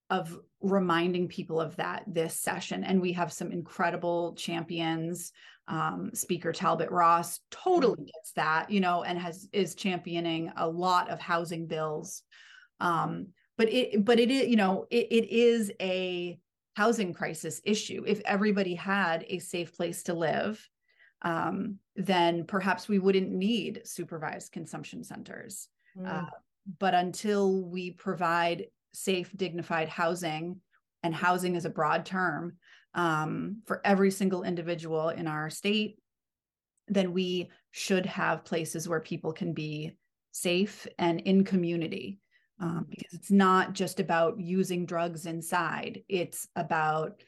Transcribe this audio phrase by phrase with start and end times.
[0.10, 2.84] of reminding people of that this session.
[2.84, 5.32] And we have some incredible champions
[5.68, 8.04] um, speaker talbot ross totally mm-hmm.
[8.04, 12.22] gets that you know and has is championing a lot of housing bills.
[12.80, 13.28] Um,
[13.58, 16.38] but it but it is you know it, it is a
[16.76, 18.04] housing crisis issue.
[18.06, 20.68] If everybody had a safe place to live
[21.24, 25.68] um, then perhaps we wouldn't need supervised consumption centers
[25.98, 26.08] mm.
[26.08, 26.30] uh,
[26.80, 30.62] but until we provide safe dignified housing
[31.04, 32.58] and housing is a broad term
[32.96, 36.00] um, for every single individual in our state,
[36.88, 39.98] then we should have places where people can be
[40.32, 42.20] safe and in community.
[42.60, 47.22] Um, because it's not just about using drugs inside, it's about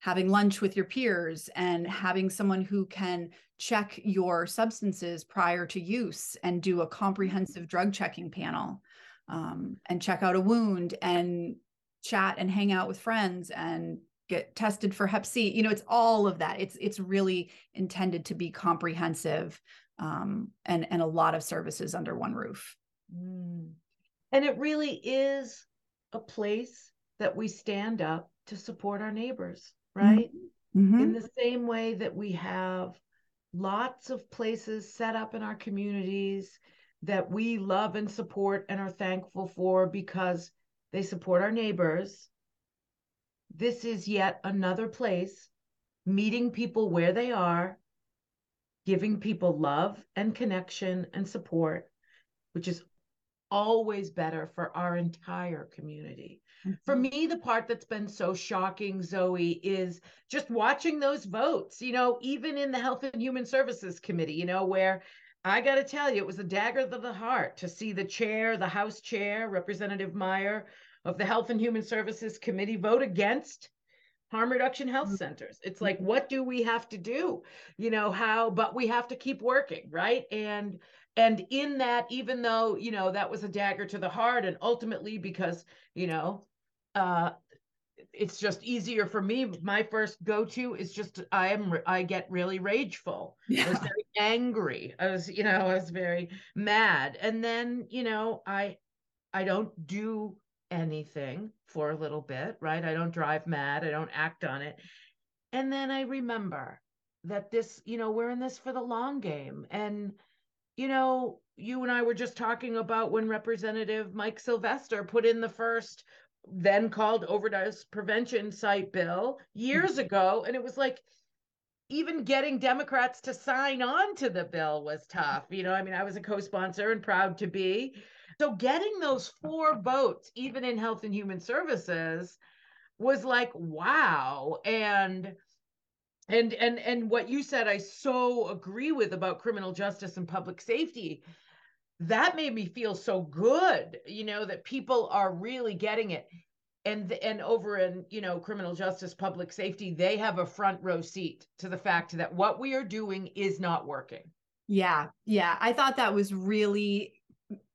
[0.00, 5.80] having lunch with your peers and having someone who can check your substances prior to
[5.80, 8.80] use and do a comprehensive drug checking panel
[9.28, 11.56] um, and check out a wound and
[12.02, 13.98] chat and hang out with friends and
[14.28, 15.50] get tested for hep c.
[15.50, 16.60] You know it's all of that.
[16.60, 19.60] It's it's really intended to be comprehensive
[19.98, 22.76] um, and and a lot of services under one roof.
[23.14, 23.70] Mm.
[24.32, 25.64] and it really is
[26.12, 30.30] a place that we stand up to support our neighbors right?
[30.76, 31.00] Mm-hmm.
[31.00, 32.94] in the same way that we have
[33.54, 36.58] lots of places set up in our communities
[37.02, 40.50] that we love and support and are thankful for because
[40.92, 42.28] they support our neighbors.
[43.54, 45.48] This is yet another place
[46.04, 47.78] meeting people where they are,
[48.86, 51.90] giving people love and connection and support,
[52.52, 52.82] which is
[53.50, 56.40] always better for our entire community.
[56.66, 56.74] Mm-hmm.
[56.84, 60.00] For me, the part that's been so shocking, Zoe, is
[60.30, 64.46] just watching those votes, you know, even in the Health and Human Services Committee, you
[64.46, 65.02] know, where
[65.44, 68.04] I got to tell you, it was a dagger to the heart to see the
[68.04, 70.66] chair, the House chair, Representative Meyer,
[71.04, 73.70] of the Health and Human Services Committee vote against
[74.30, 75.16] harm reduction health mm-hmm.
[75.16, 75.58] centers.
[75.62, 77.42] It's like, what do we have to do?
[77.76, 80.24] You know, how, but we have to keep working, right?
[80.30, 80.78] And
[81.16, 84.56] and in that, even though, you know, that was a dagger to the heart, and
[84.62, 86.42] ultimately because, you know,
[86.94, 87.30] uh
[88.12, 89.46] it's just easier for me.
[89.62, 93.36] My first go-to is just I am I get really rageful.
[93.48, 93.66] Yeah.
[93.66, 94.94] I was very angry.
[94.98, 97.18] I was, you know, I was very mad.
[97.20, 98.76] And then, you know, I
[99.32, 100.36] I don't do
[100.70, 102.84] anything for a little bit, right?
[102.84, 104.78] I don't drive mad, I don't act on it.
[105.52, 106.80] And then I remember
[107.24, 109.66] that this, you know, we're in this for the long game.
[109.70, 110.12] And,
[110.76, 115.40] you know, you and I were just talking about when Representative Mike Sylvester put in
[115.40, 116.04] the first
[116.50, 120.00] then called overdose prevention site bill years mm-hmm.
[120.00, 120.44] ago.
[120.46, 121.00] And it was like,
[121.90, 125.46] even getting Democrats to sign on to the bill was tough.
[125.48, 127.94] You know, I mean, I was a co sponsor and proud to be.
[128.40, 132.38] So getting those four votes, even in Health and Human Services,
[132.98, 134.58] was like, wow.
[134.64, 135.34] And
[136.28, 140.60] and and and what you said i so agree with about criminal justice and public
[140.60, 141.22] safety.
[142.00, 146.28] That made me feel so good you know that people are really getting it.
[146.84, 151.00] And and over in you know criminal justice public safety they have a front row
[151.00, 154.30] seat to the fact that what we are doing is not working.
[154.66, 155.56] Yeah yeah.
[155.60, 157.14] I thought that was really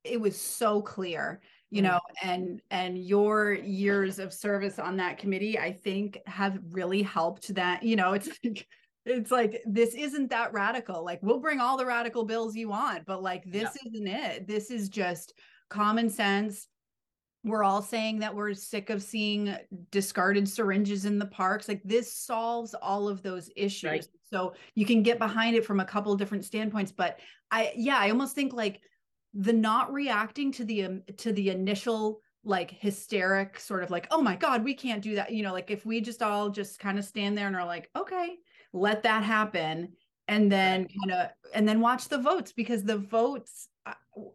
[0.04, 1.84] it was so clear you mm.
[1.84, 7.54] know and and your years of service on that committee i think have really helped
[7.54, 8.66] that you know it's like
[9.06, 13.04] it's like this isn't that radical like we'll bring all the radical bills you want
[13.06, 13.90] but like this yeah.
[13.90, 15.34] isn't it this is just
[15.68, 16.68] common sense
[17.46, 19.54] we're all saying that we're sick of seeing
[19.90, 24.08] discarded syringes in the parks like this solves all of those issues right.
[24.32, 27.18] so you can get behind it from a couple different standpoints but
[27.50, 28.80] i yeah i almost think like
[29.34, 34.22] the not reacting to the um, to the initial like hysteric sort of like oh
[34.22, 36.98] my god we can't do that you know like if we just all just kind
[36.98, 38.36] of stand there and are like okay
[38.72, 39.88] let that happen
[40.28, 43.68] and then kind of and then watch the votes because the votes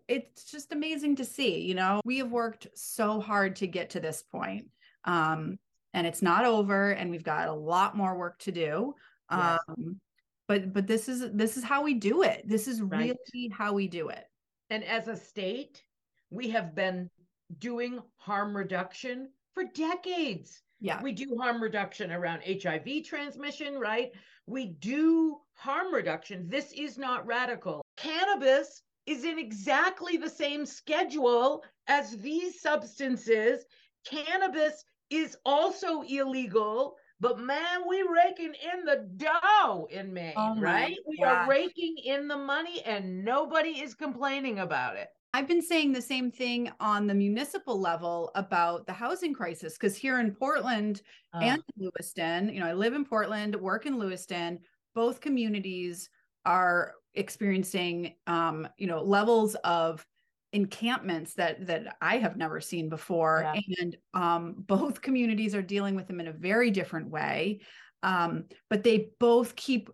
[0.07, 2.01] it's just amazing to see you know?
[2.03, 4.67] We have worked so hard to get to this point
[5.05, 5.57] um
[5.93, 8.95] and it's not over and we've got a lot more work to do
[9.29, 9.99] um
[10.47, 12.41] but but this is this is how we do it.
[12.43, 13.15] This is right.
[13.35, 14.25] really how we do it
[14.69, 15.81] and as a state
[16.29, 17.09] we have been
[17.57, 20.61] doing harm reduction for decades.
[20.79, 21.01] Yeah.
[21.01, 24.11] We do harm reduction around hiv transmission right?
[24.45, 26.47] We do harm reduction.
[26.47, 27.81] This is not radical.
[27.97, 33.65] Cannabis is in exactly the same schedule as these substances.
[34.05, 40.95] Cannabis is also illegal, but man, we raking in the dough in Maine, oh right?
[41.07, 41.47] We gosh.
[41.47, 45.09] are raking in the money and nobody is complaining about it.
[45.33, 49.95] I've been saying the same thing on the municipal level about the housing crisis because
[49.95, 51.01] here in Portland
[51.33, 51.39] uh.
[51.43, 54.59] and Lewiston, you know, I live in Portland, work in Lewiston,
[54.95, 56.09] both communities
[56.45, 60.05] are experiencing um, you know levels of
[60.53, 63.61] encampments that that I have never seen before yeah.
[63.79, 67.61] and um, both communities are dealing with them in a very different way
[68.01, 69.89] um, but they both keep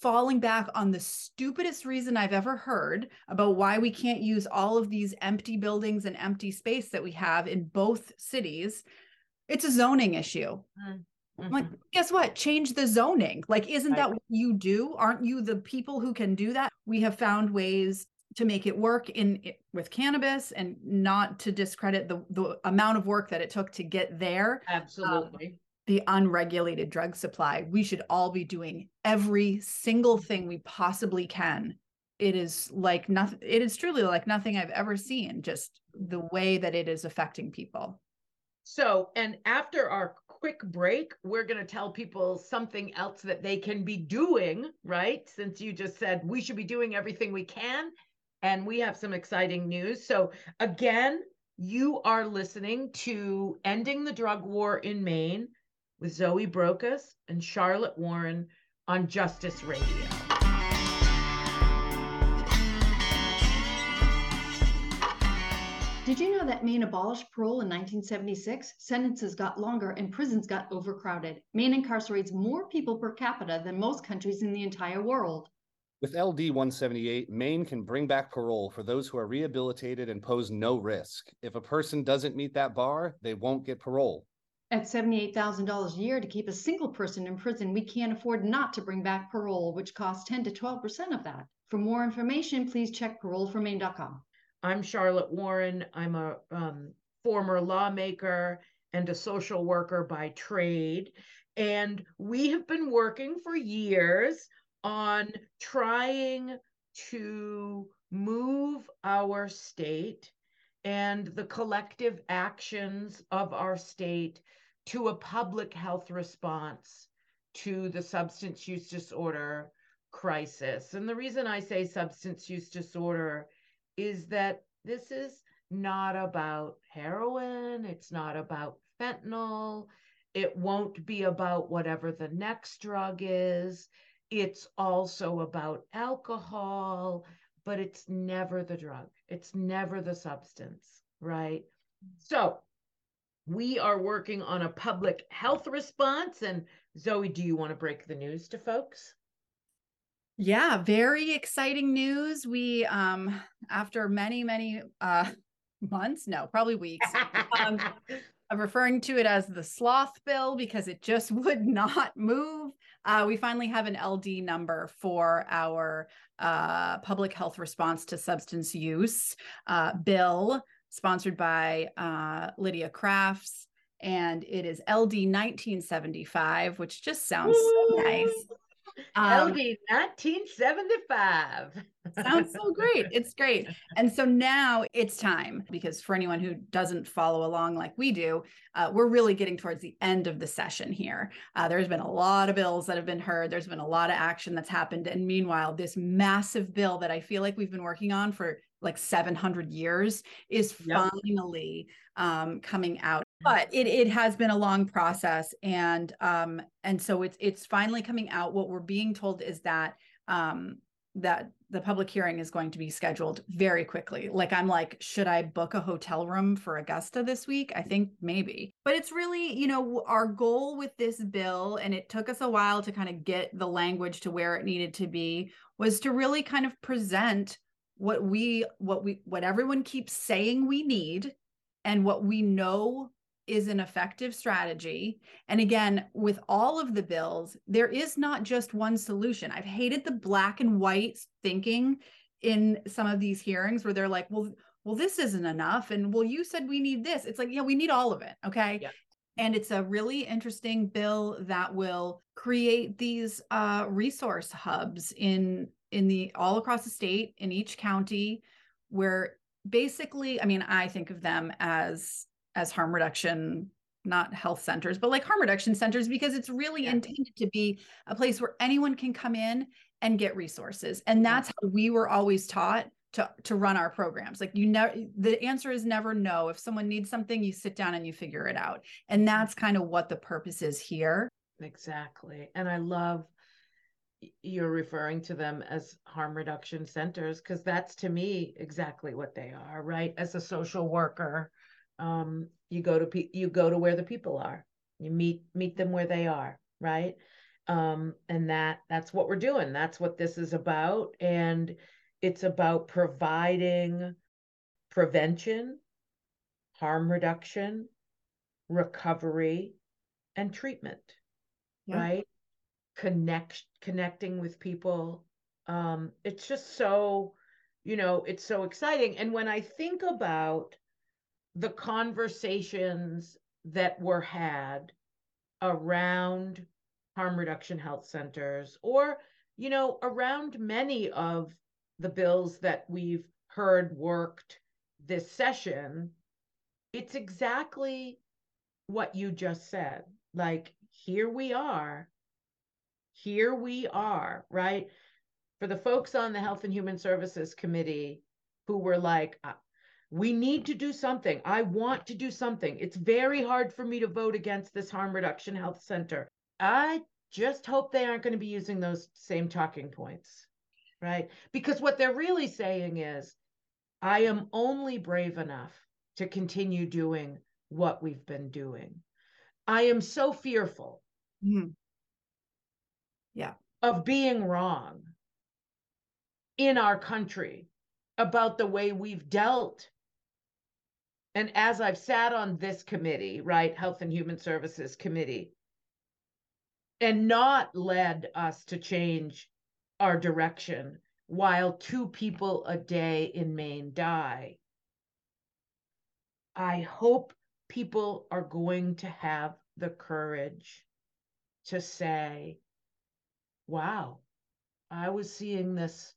[0.00, 4.78] falling back on the stupidest reason I've ever heard about why we can't use all
[4.78, 8.84] of these empty buildings and empty space that we have in both cities
[9.48, 11.00] it's a zoning issue mm.
[11.40, 11.54] Mm-hmm.
[11.54, 12.34] Like, guess what?
[12.34, 13.44] Change the zoning.
[13.48, 13.96] Like, isn't right.
[13.96, 14.94] that what you do?
[14.96, 16.72] Aren't you the people who can do that?
[16.84, 18.06] We have found ways
[18.36, 19.40] to make it work in
[19.72, 23.82] with cannabis and not to discredit the the amount of work that it took to
[23.82, 24.62] get there.
[24.68, 25.46] Absolutely.
[25.46, 27.66] Um, the unregulated drug supply.
[27.70, 31.76] We should all be doing every single thing we possibly can.
[32.18, 36.58] It is like nothing, it is truly like nothing I've ever seen, just the way
[36.58, 37.98] that it is affecting people.
[38.64, 43.56] So, and after our quick break, we're going to tell people something else that they
[43.56, 45.28] can be doing, right?
[45.28, 47.90] Since you just said we should be doing everything we can.
[48.42, 50.04] And we have some exciting news.
[50.04, 50.30] So,
[50.60, 51.22] again,
[51.56, 55.48] you are listening to Ending the Drug War in Maine
[55.98, 58.46] with Zoe Brokos and Charlotte Warren
[58.86, 60.06] on Justice Radio.
[66.06, 68.74] Did you know that Maine abolished parole in 1976?
[68.78, 71.42] Sentences got longer and prisons got overcrowded.
[71.52, 75.50] Maine incarcerates more people per capita than most countries in the entire world.
[76.00, 80.48] With LD 178, Maine can bring back parole for those who are rehabilitated and pose
[80.48, 81.28] no risk.
[81.42, 84.24] If a person doesn't meet that bar, they won't get parole.
[84.70, 88.72] At $78,000 a year to keep a single person in prison, we can't afford not
[88.74, 91.48] to bring back parole, which costs 10 to 12% of that.
[91.68, 94.22] For more information, please check paroleformaine.com.
[94.62, 95.84] I'm Charlotte Warren.
[95.94, 96.92] I'm a um,
[97.24, 98.60] former lawmaker
[98.92, 101.10] and a social worker by trade.
[101.56, 104.48] And we have been working for years
[104.84, 106.58] on trying
[107.10, 110.30] to move our state
[110.84, 114.40] and the collective actions of our state
[114.86, 117.08] to a public health response
[117.54, 119.70] to the substance use disorder
[120.10, 120.94] crisis.
[120.94, 123.48] And the reason I say substance use disorder
[123.96, 127.84] is that this is not about heroin.
[127.84, 129.88] It's not about fentanyl.
[130.34, 133.88] It won't be about whatever the next drug is.
[134.30, 137.24] It's also about alcohol,
[137.64, 139.08] but it's never the drug.
[139.28, 141.64] It's never the substance, right?
[142.18, 142.58] So
[143.46, 146.42] we are working on a public health response.
[146.42, 146.64] And
[146.98, 149.14] Zoe, do you want to break the news to folks?
[150.36, 152.46] Yeah, very exciting news.
[152.46, 155.30] We um after many, many uh
[155.90, 157.08] months, no, probably weeks.
[157.58, 157.80] um,
[158.50, 162.72] I'm referring to it as the sloth bill because it just would not move.
[163.04, 168.74] Uh, we finally have an LD number for our uh, public health response to substance
[168.74, 169.34] use
[169.66, 173.66] uh, bill, sponsored by uh, Lydia Crafts.
[174.00, 178.28] And it is LD 1975, which just sounds so nice.
[179.14, 181.84] Um, LD 1975.
[182.22, 183.06] sounds so great.
[183.10, 183.68] It's great.
[183.96, 188.42] And so now it's time because for anyone who doesn't follow along like we do,
[188.74, 191.30] uh, we're really getting towards the end of the session here.
[191.56, 194.10] Uh, there's been a lot of bills that have been heard, there's been a lot
[194.10, 195.06] of action that's happened.
[195.06, 198.96] And meanwhile, this massive bill that I feel like we've been working on for like
[198.96, 201.10] 700 years is yep.
[201.10, 207.00] finally um, coming out but it, it has been a long process and um and
[207.00, 210.78] so it's it's finally coming out what we're being told is that um
[211.14, 214.30] that the public hearing is going to be scheduled very quickly.
[214.32, 217.72] Like I'm like, should I book a hotel room for Augusta this week?
[217.76, 218.72] I think maybe.
[218.84, 222.48] But it's really, you know, our goal with this bill and it took us a
[222.48, 226.12] while to kind of get the language to where it needed to be was to
[226.12, 227.58] really kind of present
[227.98, 231.34] what we what we what everyone keeps saying we need
[231.84, 233.10] and what we know
[233.48, 235.18] is an effective strategy.
[235.48, 239.50] And again, with all of the bills, there is not just one solution.
[239.50, 241.98] I've hated the black and white thinking
[242.42, 244.48] in some of these hearings where they're like, well,
[244.84, 245.90] well, this isn't enough.
[245.90, 247.24] And well, you said we need this.
[247.24, 248.34] It's like, yeah, we need all of it.
[248.46, 248.78] Okay.
[248.80, 248.90] Yeah.
[249.36, 256.06] And it's a really interesting bill that will create these uh, resource hubs in in
[256.06, 258.42] the all across the state in each county
[258.90, 259.34] where
[259.68, 262.26] basically, I mean, I think of them as
[262.58, 263.70] as harm reduction
[264.04, 266.92] not health centers but like harm reduction centers because it's really yeah.
[266.92, 269.66] intended to be a place where anyone can come in
[270.02, 271.02] and get resources.
[271.06, 274.40] And that's how we were always taught to to run our programs.
[274.40, 276.48] Like you never the answer is never no.
[276.48, 278.84] If someone needs something you sit down and you figure it out.
[279.08, 279.64] And that's mm-hmm.
[279.66, 281.28] kind of what the purpose is here.
[281.60, 282.50] Exactly.
[282.54, 283.26] And i love
[284.42, 289.52] you're referring to them as harm reduction centers because that's to me exactly what they
[289.52, 290.12] are right?
[290.16, 291.50] As a social worker
[291.98, 294.64] um, you go to pe- you go to where the people are.
[294.98, 297.16] You meet meet them where they are right?
[297.66, 299.72] Um, and that that's what we're doing.
[299.72, 301.14] That's what this is about.
[301.20, 301.74] And
[302.22, 304.14] it's about providing
[304.90, 305.78] prevention
[306.72, 307.88] harm reduction
[308.68, 309.74] recovery
[310.36, 311.00] and treatment
[311.86, 311.96] yeah.
[311.96, 312.28] right?
[312.96, 315.24] Connect connecting with people.
[315.66, 317.34] Um it's just so
[317.84, 319.18] you know it's so exciting.
[319.18, 320.74] And when i think about
[321.58, 324.92] the conversations that were had
[325.62, 326.64] around
[327.16, 329.18] harm reduction health centers or
[329.56, 331.52] you know around many of
[331.98, 334.60] the bills that we've heard worked
[335.06, 336.10] this session
[336.92, 338.18] it's exactly
[338.86, 340.04] what you just said.
[340.34, 342.08] Like here we are.
[343.12, 344.88] Here we are right?
[345.60, 348.22] For the folks on the health and human services committee
[348.66, 349.38] who were like
[350.10, 351.40] we need to do something.
[351.44, 352.78] I want to do something.
[352.78, 356.28] It's very hard for me to vote against this harm reduction health center.
[356.58, 360.46] I just hope they aren't going to be using those same talking points,
[361.02, 361.30] right?
[361.52, 363.34] Because what they're really saying is,
[364.00, 365.74] I am only brave enough
[366.16, 368.94] to continue doing what we've been doing.
[369.66, 371.02] I am so fearful.
[371.44, 371.68] Mm-hmm.
[373.34, 373.52] Yeah.
[373.82, 375.02] Of being wrong
[376.56, 377.68] in our country
[378.16, 379.88] about the way we've dealt
[381.38, 385.52] and as I've sat on this committee, right, Health and Human Services Committee,
[387.00, 389.48] and not led us to change
[390.00, 390.98] our direction
[391.28, 394.56] while two people a day in Maine die,
[396.56, 397.32] I hope
[397.68, 400.84] people are going to have the courage
[401.66, 402.58] to say,
[403.68, 404.18] wow,
[404.90, 406.16] I was seeing this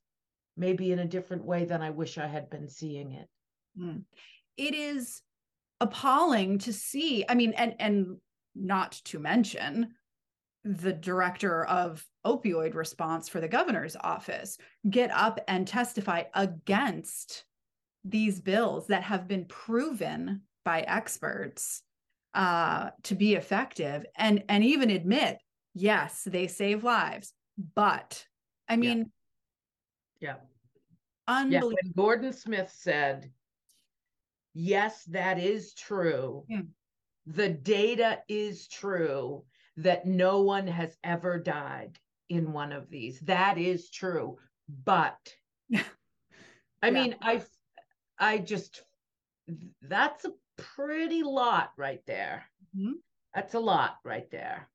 [0.56, 3.28] maybe in a different way than I wish I had been seeing it.
[3.78, 4.02] Mm
[4.56, 5.22] it is
[5.80, 7.24] appalling to see.
[7.28, 8.16] I mean, and and
[8.54, 9.94] not to mention
[10.64, 17.44] the director of opioid response for the governor's office get up and testify against
[18.04, 21.82] these bills that have been proven by experts
[22.34, 25.38] uh, to be effective and and even admit
[25.74, 27.32] yes they save lives
[27.74, 28.24] but
[28.68, 29.10] i mean
[30.20, 30.36] yeah
[31.26, 33.30] unbelievable yeah, gordon smith said
[34.54, 36.62] yes that is true yeah.
[37.26, 39.44] the data is true
[39.76, 44.38] that no one has ever died in one of these that is true
[44.68, 45.34] but
[46.82, 46.90] i Yeah.
[46.90, 47.42] mean i
[48.18, 48.82] i just
[49.82, 52.46] that's a pretty lot right there.
[52.74, 53.02] Mhm.
[53.34, 54.70] That's a lot right there.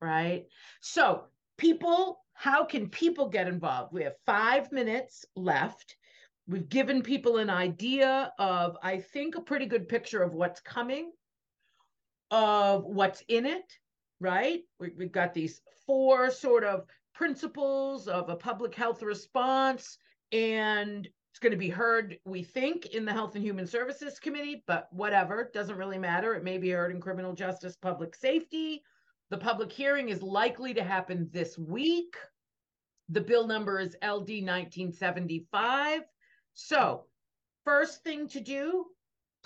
[0.00, 0.48] Right.
[0.80, 3.92] So, people, how can people get involved?
[3.92, 5.96] We have five minutes left.
[6.50, 11.12] We've given people an idea of, I think, a pretty good picture of what's coming,
[12.32, 13.72] of what's in it.
[14.18, 14.62] Right.
[14.80, 19.96] We, we've got these four sort of principles of a public health response
[20.32, 24.64] and it's going to be heard, we think, in the Health and Human Services Committee,
[24.66, 26.34] but whatever, doesn't really matter.
[26.34, 28.82] It may be heard in criminal justice, public safety.
[29.30, 32.16] The public hearing is likely to happen this week.
[33.08, 36.00] The bill number is LD 1975.
[36.62, 37.06] So,
[37.64, 38.84] first thing to do,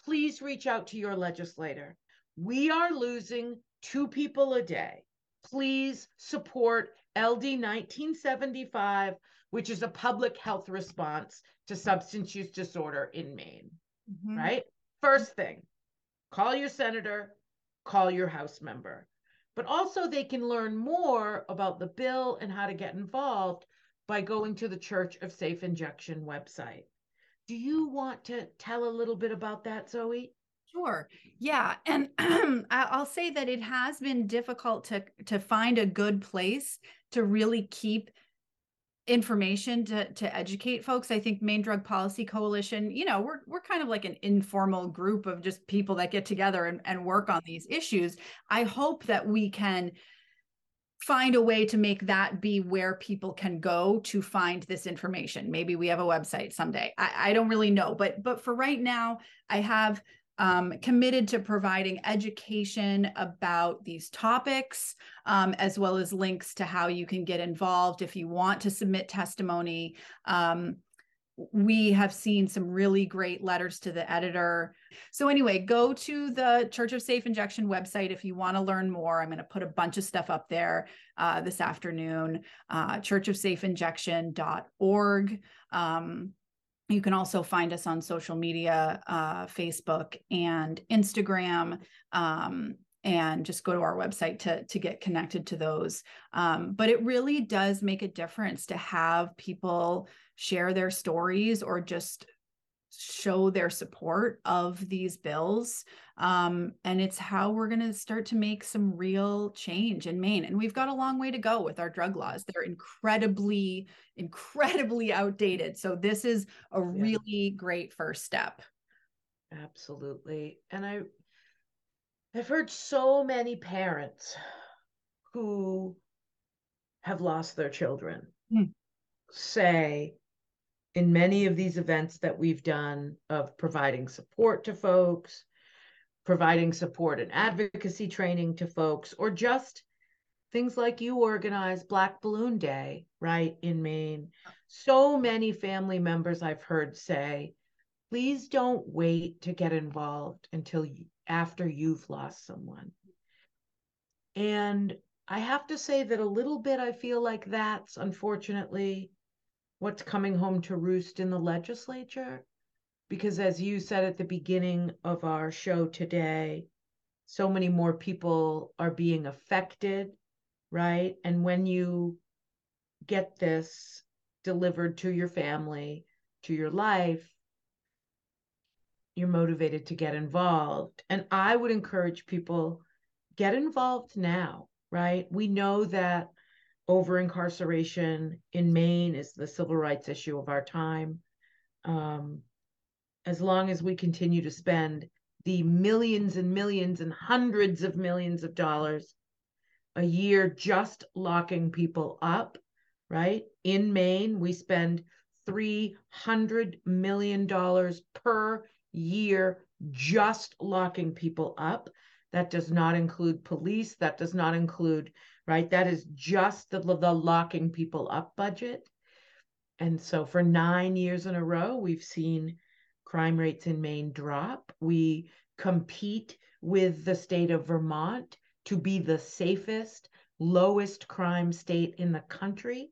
[0.05, 1.97] please reach out to your legislator.
[2.37, 5.05] We are losing two people a day.
[5.45, 9.15] Please support LD 1975,
[9.51, 13.71] which is a public health response to substance use disorder in Maine,
[14.11, 14.37] Mhm.
[14.37, 14.65] right?
[15.01, 15.65] First thing,
[16.33, 17.37] call your senator,
[17.85, 19.07] call your House member.
[19.55, 23.67] But also, they can learn more about the bill and how to get involved
[24.09, 26.87] by going to the Church of Safe Injection website.
[27.47, 30.33] Do you want to tell a little bit about that, Zoe?
[30.73, 31.09] Sure.
[31.39, 32.09] Yeah, and
[32.71, 36.79] I'll say that it has been difficult to to find a good place
[37.13, 38.11] to really keep
[39.07, 41.11] information to to educate folks.
[41.11, 44.89] I think Maine Drug Policy Coalition, you know, we're we're kind of like an informal
[44.89, 48.17] group of just people that get together and, and work on these issues.
[48.49, 49.93] I hope that we can
[51.07, 55.51] find a way to make that be where people can go to find this information.
[55.51, 56.95] Maybe we have a website someday.
[56.97, 59.19] I, I don't really know, but but for right now,
[59.51, 60.03] I have
[60.39, 66.89] um, committed to providing education about these topics, um, as well as links to how
[66.89, 69.95] you can get involved if you want to submit testimony.
[70.25, 70.77] Um,
[71.37, 74.75] we have seen some really great letters to the editor.
[75.11, 78.91] So, anyway, go to the Church of Safe Injection website if you want to learn
[78.91, 79.21] more.
[79.21, 80.87] I'm going to put a bunch of stuff up there
[81.19, 85.41] uh, this afternoon, uh, churchofsafeinjection.org.
[85.73, 86.31] Um,
[86.89, 91.79] you can also find us on social media, uh, Facebook and Instagram.
[92.13, 96.03] Um, and just go to our website to, to get connected to those.
[96.33, 101.81] Um, but it really does make a difference to have people share their stories or
[101.81, 102.27] just
[102.97, 105.85] show their support of these bills.
[106.17, 110.45] Um, and it's how we're going to start to make some real change in Maine.
[110.45, 112.45] And we've got a long way to go with our drug laws.
[112.45, 115.77] They're incredibly, incredibly outdated.
[115.77, 117.09] So this is a Yeah.
[117.11, 118.63] really great first step.
[119.53, 120.61] Absolutely.
[120.71, 121.03] And I
[122.35, 124.37] I've heard so many parents
[125.33, 125.97] who
[127.03, 128.65] have lost their children Hmm.
[129.31, 130.17] say
[130.95, 135.45] in many of these events that we've done of providing support to folks,
[136.25, 139.83] providing support and advocacy training to folks, or just
[140.53, 144.31] things like you organize Black Balloon Day, right, in Maine.
[144.67, 147.55] So many family members I've heard say,
[148.11, 152.93] please don't wait to get involved until you, after you've lost someone.
[154.37, 154.97] And
[155.29, 159.11] I have to say that a little bit I feel like that's unfortunately
[159.79, 162.45] what's coming home to roost in the legislature.
[163.09, 166.67] Because as you said at the beginning of our show today,
[167.27, 170.13] so many more people are being affected,
[170.71, 171.17] right?
[171.25, 172.19] And when you
[173.07, 174.03] get this
[174.43, 176.05] delivered to your family,
[176.45, 177.34] to your life,
[179.15, 181.03] you're motivated to get involved.
[181.09, 182.83] And I would encourage people
[183.37, 185.27] get involved now, right?
[185.31, 186.29] We know that
[186.89, 191.21] over incarceration in Maine is the civil rights issue of our time.
[191.85, 192.43] Um,
[193.27, 195.09] as long as we continue to spend
[195.45, 199.15] the millions and millions and hundreds of millions of dollars
[199.97, 202.59] a year just locking people up,
[203.09, 203.45] right?
[203.63, 205.05] In Maine, we spend
[205.49, 207.47] $300 million
[208.15, 209.59] per year
[209.91, 211.91] just locking people up.
[212.33, 213.95] That does not include police.
[213.97, 215.13] That does not include,
[215.47, 215.71] right?
[215.71, 218.89] That is just the, the locking people up budget.
[219.79, 222.57] And so for nine years in a row, we've seen
[223.05, 224.73] crime rates in Maine drop.
[224.81, 232.13] We compete with the state of Vermont to be the safest, lowest crime state in
[232.13, 232.91] the country.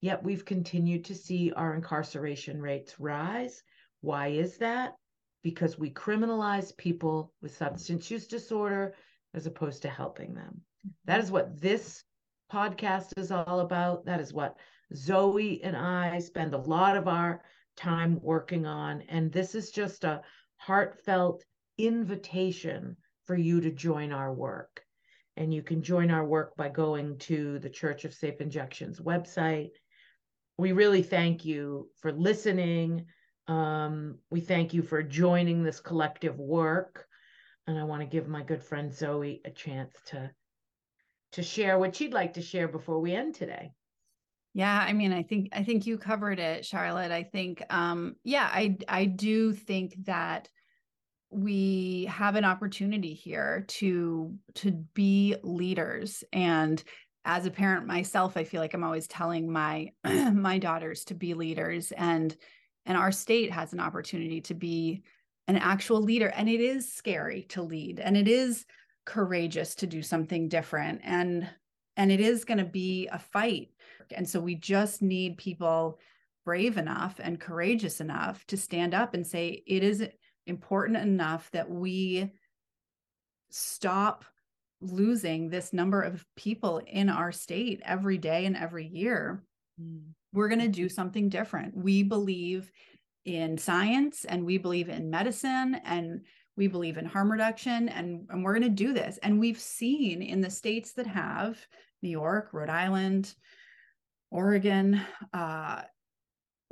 [0.00, 3.62] Yet we've continued to see our incarceration rates rise.
[4.00, 4.94] Why is that?
[5.42, 8.94] Because we criminalize people with substance use disorder
[9.34, 10.60] as opposed to helping them.
[11.04, 12.04] That is what this
[12.52, 14.04] podcast is all about.
[14.04, 14.56] That is what
[14.94, 17.42] Zoe and I spend a lot of our
[17.76, 19.02] time working on.
[19.08, 20.22] And this is just a
[20.58, 21.44] heartfelt
[21.78, 24.84] invitation for you to join our work.
[25.36, 29.70] And you can join our work by going to the Church of Safe Injections website
[30.58, 33.06] we really thank you for listening.
[33.48, 37.06] Um, we thank you for joining this collective work.
[37.66, 40.30] And I want to give my good friend Zoe a chance to
[41.32, 43.72] to share what she'd like to share before we end today.
[44.52, 47.10] Yeah, I mean, I think I think you covered it, Charlotte.
[47.10, 50.48] I think um yeah, I I do think that
[51.32, 56.82] we have an opportunity here to to be leaders and
[57.24, 61.32] as a parent myself i feel like i'm always telling my my daughters to be
[61.32, 62.36] leaders and
[62.86, 65.02] and our state has an opportunity to be
[65.48, 68.64] an actual leader and it is scary to lead and it is
[69.04, 71.48] courageous to do something different and
[71.96, 73.68] and it is going to be a fight
[74.12, 75.98] and so we just need people
[76.44, 80.06] brave enough and courageous enough to stand up and say it is
[80.46, 82.30] important enough that we
[83.50, 84.24] stop
[84.80, 89.42] losing this number of people in our state every day and every year,
[89.80, 90.02] mm.
[90.32, 91.76] We're going to do something different.
[91.76, 92.70] We believe
[93.24, 96.22] in science and we believe in medicine and
[96.56, 99.18] we believe in harm reduction and, and we're going to do this.
[99.22, 101.58] And we've seen in the states that have
[102.02, 103.34] New York, Rhode Island,
[104.30, 105.00] Oregon,
[105.32, 105.82] uh,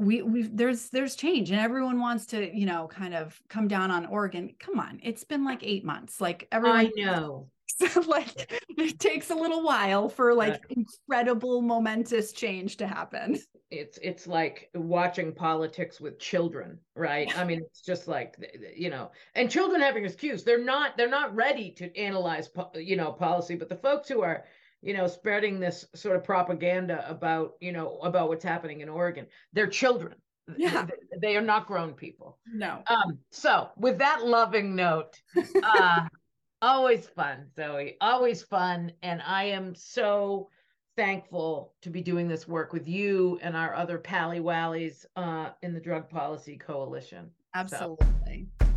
[0.01, 3.91] we we there's there's change and everyone wants to you know kind of come down
[3.91, 4.55] on Oregon.
[4.59, 6.21] Come on, it's been like eight months.
[6.21, 7.51] Like everyone, I know
[8.07, 13.39] like it takes a little while for like incredible momentous change to happen.
[13.71, 17.37] It's it's like watching politics with children right?
[17.37, 18.37] I mean it's just like
[18.77, 20.45] you know and children having excuse.
[20.45, 24.45] They're not they're not ready to analyze you know policy but the folks who are
[24.83, 29.27] you know spreading this sort of propaganda about you know about what's happening in oregon
[29.53, 30.15] they're children.
[30.57, 30.87] Yeah.
[30.87, 32.39] they, they are not grown people.
[32.53, 32.83] No.
[32.89, 35.21] Um so with that loving note
[35.63, 36.09] uh
[36.63, 37.97] Always fun, Zoe.
[38.01, 38.93] Always fun.
[39.03, 40.51] And I am so
[40.95, 45.73] thankful to be doing this work with you and our other pally wallies uh, in
[45.73, 47.31] the Drug Policy Coalition.
[47.55, 48.49] Absolutely.
[48.61, 48.70] So.